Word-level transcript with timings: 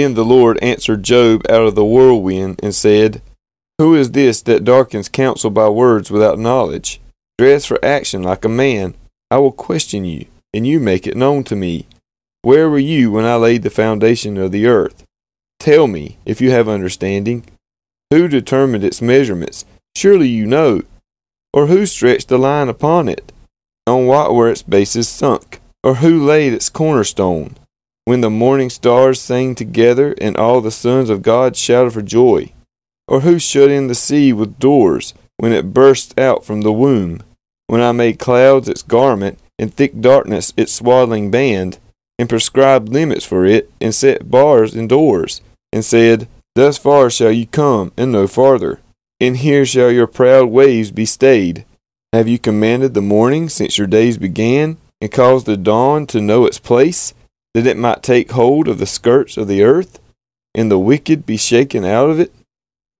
Then 0.00 0.14
the 0.14 0.24
Lord 0.24 0.58
answered 0.62 1.02
Job 1.02 1.42
out 1.50 1.60
of 1.60 1.74
the 1.74 1.84
whirlwind 1.84 2.58
and 2.62 2.74
said, 2.74 3.20
Who 3.78 3.94
is 3.94 4.12
this 4.12 4.40
that 4.40 4.64
darkens 4.64 5.10
counsel 5.10 5.50
by 5.50 5.68
words 5.68 6.10
without 6.10 6.38
knowledge? 6.38 7.02
Dress 7.36 7.66
for 7.66 7.84
action 7.84 8.22
like 8.22 8.42
a 8.42 8.48
man. 8.48 8.94
I 9.30 9.36
will 9.36 9.52
question 9.52 10.06
you, 10.06 10.24
and 10.54 10.66
you 10.66 10.80
make 10.80 11.06
it 11.06 11.18
known 11.18 11.44
to 11.44 11.54
me. 11.54 11.86
Where 12.40 12.70
were 12.70 12.78
you 12.78 13.12
when 13.12 13.26
I 13.26 13.36
laid 13.36 13.62
the 13.62 13.68
foundation 13.68 14.38
of 14.38 14.52
the 14.52 14.66
earth? 14.66 15.04
Tell 15.58 15.86
me, 15.86 16.16
if 16.24 16.40
you 16.40 16.50
have 16.50 16.66
understanding. 16.66 17.44
Who 18.10 18.26
determined 18.26 18.84
its 18.84 19.02
measurements? 19.02 19.66
Surely 19.94 20.28
you 20.28 20.46
know. 20.46 20.80
Or 21.52 21.66
who 21.66 21.84
stretched 21.84 22.28
the 22.28 22.38
line 22.38 22.70
upon 22.70 23.06
it? 23.10 23.32
On 23.86 24.06
what 24.06 24.34
were 24.34 24.48
its 24.48 24.62
bases 24.62 25.10
sunk? 25.10 25.60
Or 25.84 25.96
who 25.96 26.24
laid 26.24 26.54
its 26.54 26.70
cornerstone? 26.70 27.56
When 28.04 28.20
the 28.20 28.30
morning 28.30 28.70
stars 28.70 29.20
sang 29.20 29.54
together, 29.54 30.14
and 30.20 30.36
all 30.36 30.60
the 30.60 30.70
sons 30.70 31.10
of 31.10 31.22
God 31.22 31.56
shouted 31.56 31.92
for 31.92 32.02
joy? 32.02 32.52
Or 33.06 33.20
who 33.20 33.38
shut 33.38 33.70
in 33.70 33.86
the 33.86 33.94
sea 33.94 34.32
with 34.32 34.58
doors, 34.58 35.14
when 35.36 35.52
it 35.52 35.74
burst 35.74 36.18
out 36.18 36.44
from 36.44 36.62
the 36.62 36.72
womb? 36.72 37.22
When 37.66 37.80
I 37.80 37.92
made 37.92 38.18
clouds 38.18 38.68
its 38.68 38.82
garment, 38.82 39.38
and 39.58 39.72
thick 39.72 40.00
darkness 40.00 40.52
its 40.56 40.72
swaddling 40.72 41.30
band, 41.30 41.78
and 42.18 42.28
prescribed 42.28 42.88
limits 42.88 43.24
for 43.24 43.44
it, 43.44 43.70
and 43.80 43.94
set 43.94 44.30
bars 44.30 44.74
and 44.74 44.88
doors, 44.88 45.40
and 45.72 45.84
said, 45.84 46.28
Thus 46.54 46.78
far 46.78 47.10
shall 47.10 47.30
you 47.30 47.46
come, 47.46 47.92
and 47.96 48.10
no 48.10 48.26
farther, 48.26 48.80
and 49.20 49.36
here 49.36 49.64
shall 49.64 49.90
your 49.90 50.06
proud 50.06 50.50
waves 50.50 50.90
be 50.90 51.04
stayed. 51.04 51.64
Have 52.12 52.26
you 52.26 52.38
commanded 52.38 52.94
the 52.94 53.02
morning 53.02 53.48
since 53.48 53.78
your 53.78 53.86
days 53.86 54.18
began, 54.18 54.78
and 55.00 55.12
caused 55.12 55.46
the 55.46 55.56
dawn 55.56 56.06
to 56.08 56.20
know 56.20 56.44
its 56.44 56.58
place, 56.58 57.14
that 57.54 57.66
it 57.66 57.76
might 57.76 58.02
take 58.02 58.32
hold 58.32 58.68
of 58.68 58.78
the 58.78 58.86
skirts 58.86 59.36
of 59.36 59.48
the 59.48 59.62
earth, 59.62 60.00
and 60.54 60.70
the 60.70 60.78
wicked 60.78 61.26
be 61.26 61.36
shaken 61.36 61.84
out 61.84 62.10
of 62.10 62.20
it? 62.20 62.32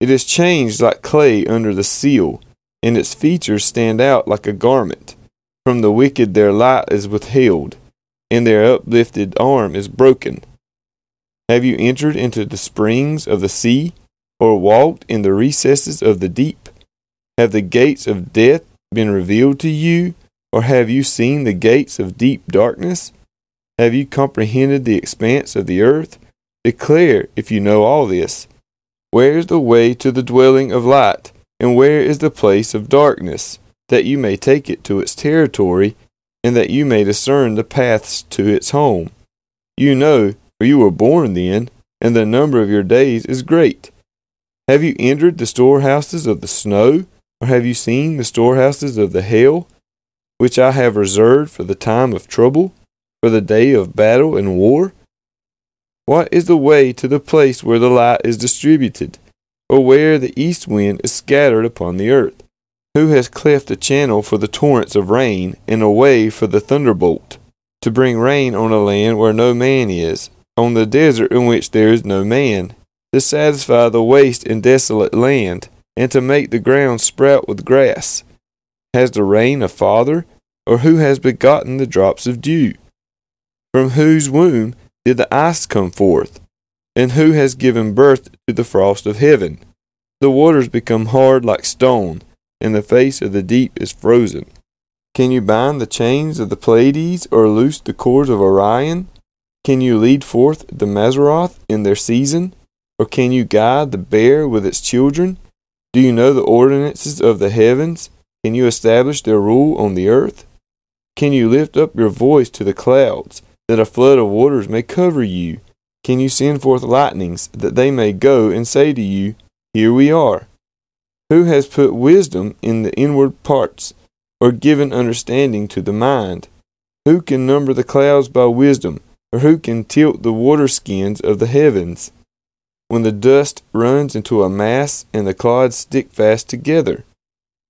It 0.01 0.11
is 0.11 0.25
changed 0.25 0.81
like 0.81 1.03
clay 1.03 1.47
under 1.47 1.75
the 1.75 1.85
seal, 1.85 2.41
and 2.83 2.97
its 2.97 3.15
features 3.15 3.65
stand 3.65 4.01
out 4.01 4.27
like 4.27 4.47
a 4.47 4.53
garment. 4.53 5.15
From 5.67 5.83
the 5.83 5.93
wicked 5.93 6.35
their 6.35 6.53
light 6.53 6.91
is 6.91 7.07
withheld, 7.07 7.77
and 8.31 8.47
their 8.47 8.65
uplifted 8.65 9.39
arm 9.39 9.77
is 9.77 9.89
broken. 9.89 10.43
Have 11.49 11.65
you 11.65 11.77
entered 11.79 12.17
into 12.17 12.45
the 12.45 12.57
springs 12.57 13.27
of 13.27 13.41
the 13.41 13.49
sea, 13.49 13.93
or 14.39 14.59
walked 14.59 15.05
in 15.09 15.23
the 15.23 15.35
recesses 15.35 16.01
of 16.01 16.21
the 16.21 16.29
deep? 16.29 16.69
Have 17.37 17.53
the 17.53 17.61
gates 17.61 18.07
of 18.07 18.33
death 18.33 18.63
been 18.93 19.11
revealed 19.11 19.61
to 19.61 19.69
you, 19.69 20.15
or 20.53 20.63
have 20.63 20.89
you 20.89 21.03
seen 21.03 21.45
the 21.45 21.53
gates 21.53 21.99
of 21.99 22.17
deep 22.17 22.47
darkness? 22.47 23.13
Have 23.81 23.95
you 23.95 24.05
comprehended 24.05 24.85
the 24.85 24.99
expanse 24.99 25.57
of 25.57 25.65
the 25.65 25.81
earth? 25.81 26.19
Declare, 26.65 27.29
if 27.35 27.51
you 27.51 27.61
know 27.61 27.83
all 27.83 28.05
this. 28.05 28.47
Where 29.11 29.39
is 29.39 29.47
the 29.47 29.59
way 29.59 29.95
to 29.95 30.13
the 30.13 30.23
dwelling 30.23 30.71
of 30.71 30.85
light, 30.85 31.33
and 31.59 31.75
where 31.75 32.03
is 32.03 32.19
the 32.19 32.31
place 32.31 32.75
of 32.75 32.91
darkness, 32.91 33.59
that 33.89 34.05
you 34.05 34.19
may 34.19 34.37
take 34.37 34.69
it 34.69 34.85
to 34.85 35.01
its 35.01 35.15
territory, 35.15 35.97
and 36.45 36.55
that 36.57 36.69
you 36.69 36.85
may 36.85 37.05
discern 37.05 37.55
the 37.55 37.65
paths 37.65 38.21
to 38.25 38.47
its 38.47 38.73
home? 38.73 39.13
You 39.79 39.95
know 39.95 40.35
for 40.59 40.67
you 40.67 40.77
were 40.77 40.91
born 40.91 41.33
then, 41.33 41.71
and 42.03 42.15
the 42.15 42.27
number 42.27 42.61
of 42.61 42.69
your 42.69 42.83
days 42.83 43.25
is 43.25 43.41
great. 43.41 43.91
Have 44.69 44.85
you 44.85 44.95
entered 44.99 45.39
the 45.39 45.47
storehouses 45.47 46.27
of 46.27 46.43
the 46.43 46.49
snow, 46.49 47.07
or 47.41 47.47
have 47.47 47.65
you 47.65 47.73
seen 47.73 48.19
the 48.19 48.25
storehouses 48.25 48.99
of 48.99 49.13
the 49.13 49.23
hail, 49.23 49.67
which 50.37 50.59
I 50.59 50.73
have 50.73 50.97
reserved 50.97 51.51
for 51.51 51.63
the 51.63 51.75
time 51.75 52.13
of 52.13 52.29
trouble, 52.29 52.75
for 53.23 53.31
the 53.31 53.41
day 53.41 53.73
of 53.73 53.97
battle 53.97 54.37
and 54.37 54.57
war? 54.57 54.93
What 56.07 56.29
is 56.33 56.47
the 56.47 56.57
way 56.57 56.93
to 56.95 57.07
the 57.07 57.21
place 57.21 57.63
where 57.63 57.79
the 57.79 57.91
light 57.91 58.21
is 58.25 58.37
distributed, 58.37 59.19
or 59.69 59.85
where 59.85 60.19
the 60.19 60.33
east 60.41 60.67
wind 60.67 61.01
is 61.05 61.13
scattered 61.13 61.65
upon 61.65 61.97
the 61.97 62.11
earth? 62.11 62.43
Who 62.95 63.09
has 63.09 63.29
cleft 63.29 63.71
a 63.71 63.77
channel 63.77 64.23
for 64.23 64.37
the 64.37 64.49
torrents 64.49 64.97
of 64.97 65.11
rain, 65.11 65.57
and 65.69 65.83
a 65.83 65.91
way 65.91 66.29
for 66.29 66.49
the 66.49 66.61
thunderbolt, 66.61 67.39
to 67.83 67.91
bring 67.91 68.19
rain 68.19 68.55
on 68.55 68.73
a 68.73 68.83
land 68.83 69.19
where 69.19 69.33
no 69.33 69.55
man 69.55 69.91
is, 69.91 70.31
on 70.57 70.75
the 70.75 70.87
desert 70.87 71.31
in 71.31 71.47
which 71.47 71.71
there 71.71 71.93
is 71.93 72.05
no 72.05 72.25
man, 72.25 72.75
to 73.13 73.21
satisfy 73.21 73.89
the 73.89 74.03
waste 74.03 74.45
and 74.47 74.63
desolate 74.63 75.15
land, 75.15 75.69
and 75.97 76.11
to 76.11 76.21
make 76.21 76.51
the 76.51 76.59
ground 76.59 77.01
sprout 77.01 77.49
with 77.49 77.65
grass. 77.65 78.25
Has 78.93 79.13
the 79.13 79.23
rain 79.23 79.63
a 79.63 79.69
father, 79.69 80.27
or 80.67 80.79
who 80.79 80.97
has 80.97 81.19
begotten 81.19 81.77
the 81.77 81.87
drops 81.87 82.27
of 82.27 82.41
dew? 82.41 82.75
From 83.73 83.91
whose 83.91 84.29
womb 84.29 84.75
did 85.05 85.17
the 85.17 85.33
ice 85.33 85.65
come 85.67 85.91
forth? 85.91 86.41
And 86.97 87.13
who 87.13 87.33
has 87.33 87.55
given 87.55 87.95
birth 87.95 88.31
to 88.47 88.53
the 88.53 88.65
frost 88.65 89.07
of 89.07 89.19
heaven? 89.19 89.61
The 90.21 90.31
waters 90.31 90.69
become 90.69 91.07
hard 91.07 91.45
like 91.45 91.65
stone, 91.65 92.23
and 92.61 92.75
the 92.75 92.83
face 92.83 93.23
of 93.23 93.33
the 93.33 93.43
deep 93.43 93.81
is 93.81 93.93
frozen. 93.93 94.47
Can 95.15 95.31
you 95.31 95.41
bind 95.41 95.81
the 95.81 95.87
chains 95.87 96.39
of 96.41 96.51
the 96.51 96.57
Pleiades, 96.57 97.29
or 97.31 97.49
loose 97.49 97.81
the 97.81 97.95
cords 97.95 98.29
of 98.29 98.41
Orion? 98.41 99.09
Can 99.65 99.81
you 99.81 99.99
lead 99.99 100.25
forth 100.25 100.67
the 100.69 100.87
Mazzaroth 100.87 101.59
in 101.69 101.85
their 101.85 101.97
season? 101.97 102.55
Or 102.99 103.07
can 103.07 103.33
you 103.33 103.45
guide 103.45 103.93
the 103.93 103.99
bear 103.99 104.47
with 104.49 104.67
its 104.67 104.81
children? 104.81 105.39
Do 105.93 106.01
you 106.01 106.13
know 106.13 106.33
the 106.33 106.43
ordinances 106.43 107.21
of 107.21 107.39
the 107.39 107.51
heavens? 107.51 108.11
Can 108.45 108.55
you 108.55 108.67
establish 108.67 109.23
their 109.23 109.41
rule 109.41 109.77
on 109.79 109.95
the 109.95 110.09
earth? 110.09 110.47
Can 111.17 111.33
you 111.33 111.49
lift 111.49 111.77
up 111.77 111.97
your 111.97 112.09
voice 112.09 112.51
to 112.51 112.65
the 112.65 112.75
clouds, 112.75 113.43
that 113.71 113.79
a 113.79 113.85
flood 113.85 114.19
of 114.19 114.27
waters 114.27 114.69
may 114.69 114.83
cover 114.83 115.23
you? 115.23 115.61
Can 116.03 116.19
you 116.19 116.29
send 116.29 116.61
forth 116.61 116.83
lightnings, 116.83 117.47
that 117.53 117.77
they 117.77 117.93
may 117.93 118.13
go 118.13 118.51
and 118.51 118.67
say 118.67 118.93
to 118.93 119.01
you, 119.01 119.37
Here 119.73 119.93
we 119.93 120.11
are? 120.11 120.49
Who 121.29 121.45
has 121.45 121.69
put 121.69 121.95
wisdom 121.95 122.57
in 122.63 122.83
the 122.83 122.93
inward 122.95 123.41
parts, 123.45 123.95
or 124.41 124.51
given 124.51 124.93
understanding 124.93 125.69
to 125.69 125.83
the 125.83 125.93
mind? 125.93 126.49
Who 127.05 127.23
can 127.23 127.47
number 127.47 127.73
the 127.73 127.85
clouds 127.85 128.29
by 128.29 128.47
wisdom? 128.47 128.99
or 129.33 129.39
who 129.39 129.57
can 129.57 129.85
tilt 129.85 130.25
the 130.25 130.33
water 130.33 130.67
skins 130.67 131.21
of 131.21 131.39
the 131.39 131.47
heavens? 131.47 132.11
When 132.89 133.05
the 133.05 133.13
dust 133.13 133.63
runs 133.73 134.17
into 134.17 134.43
a 134.43 134.51
mass 134.51 135.07
and 135.13 135.25
the 135.25 135.35
clods 135.35 135.77
stick 135.77 136.11
fast 136.11 136.49
together, 136.49 137.05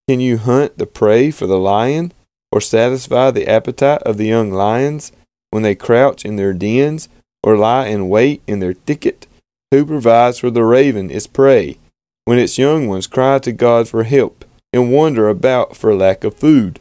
can 0.08 0.20
you 0.20 0.38
hunt 0.38 0.78
the 0.78 0.86
prey 0.86 1.30
for 1.30 1.46
the 1.46 1.58
lion, 1.58 2.14
or 2.50 2.62
satisfy 2.62 3.30
the 3.30 3.46
appetite 3.46 4.02
of 4.04 4.16
the 4.16 4.26
young 4.26 4.50
lions 4.50 5.12
when 5.50 5.62
they 5.62 5.74
crouch 5.74 6.24
in 6.24 6.36
their 6.36 6.52
dens, 6.52 7.08
or 7.42 7.56
lie 7.56 7.86
in 7.86 8.08
wait 8.08 8.42
in 8.46 8.60
their 8.60 8.72
thicket? 8.72 9.26
Who 9.70 9.86
provides 9.86 10.38
for 10.38 10.50
the 10.50 10.64
raven 10.64 11.10
its 11.10 11.26
prey, 11.26 11.78
when 12.24 12.38
its 12.38 12.58
young 12.58 12.88
ones 12.88 13.06
cry 13.06 13.38
to 13.40 13.52
God 13.52 13.88
for 13.88 14.02
help, 14.02 14.44
and 14.72 14.92
wander 14.92 15.28
about 15.28 15.76
for 15.76 15.94
lack 15.94 16.24
of 16.24 16.34
food? 16.34 16.79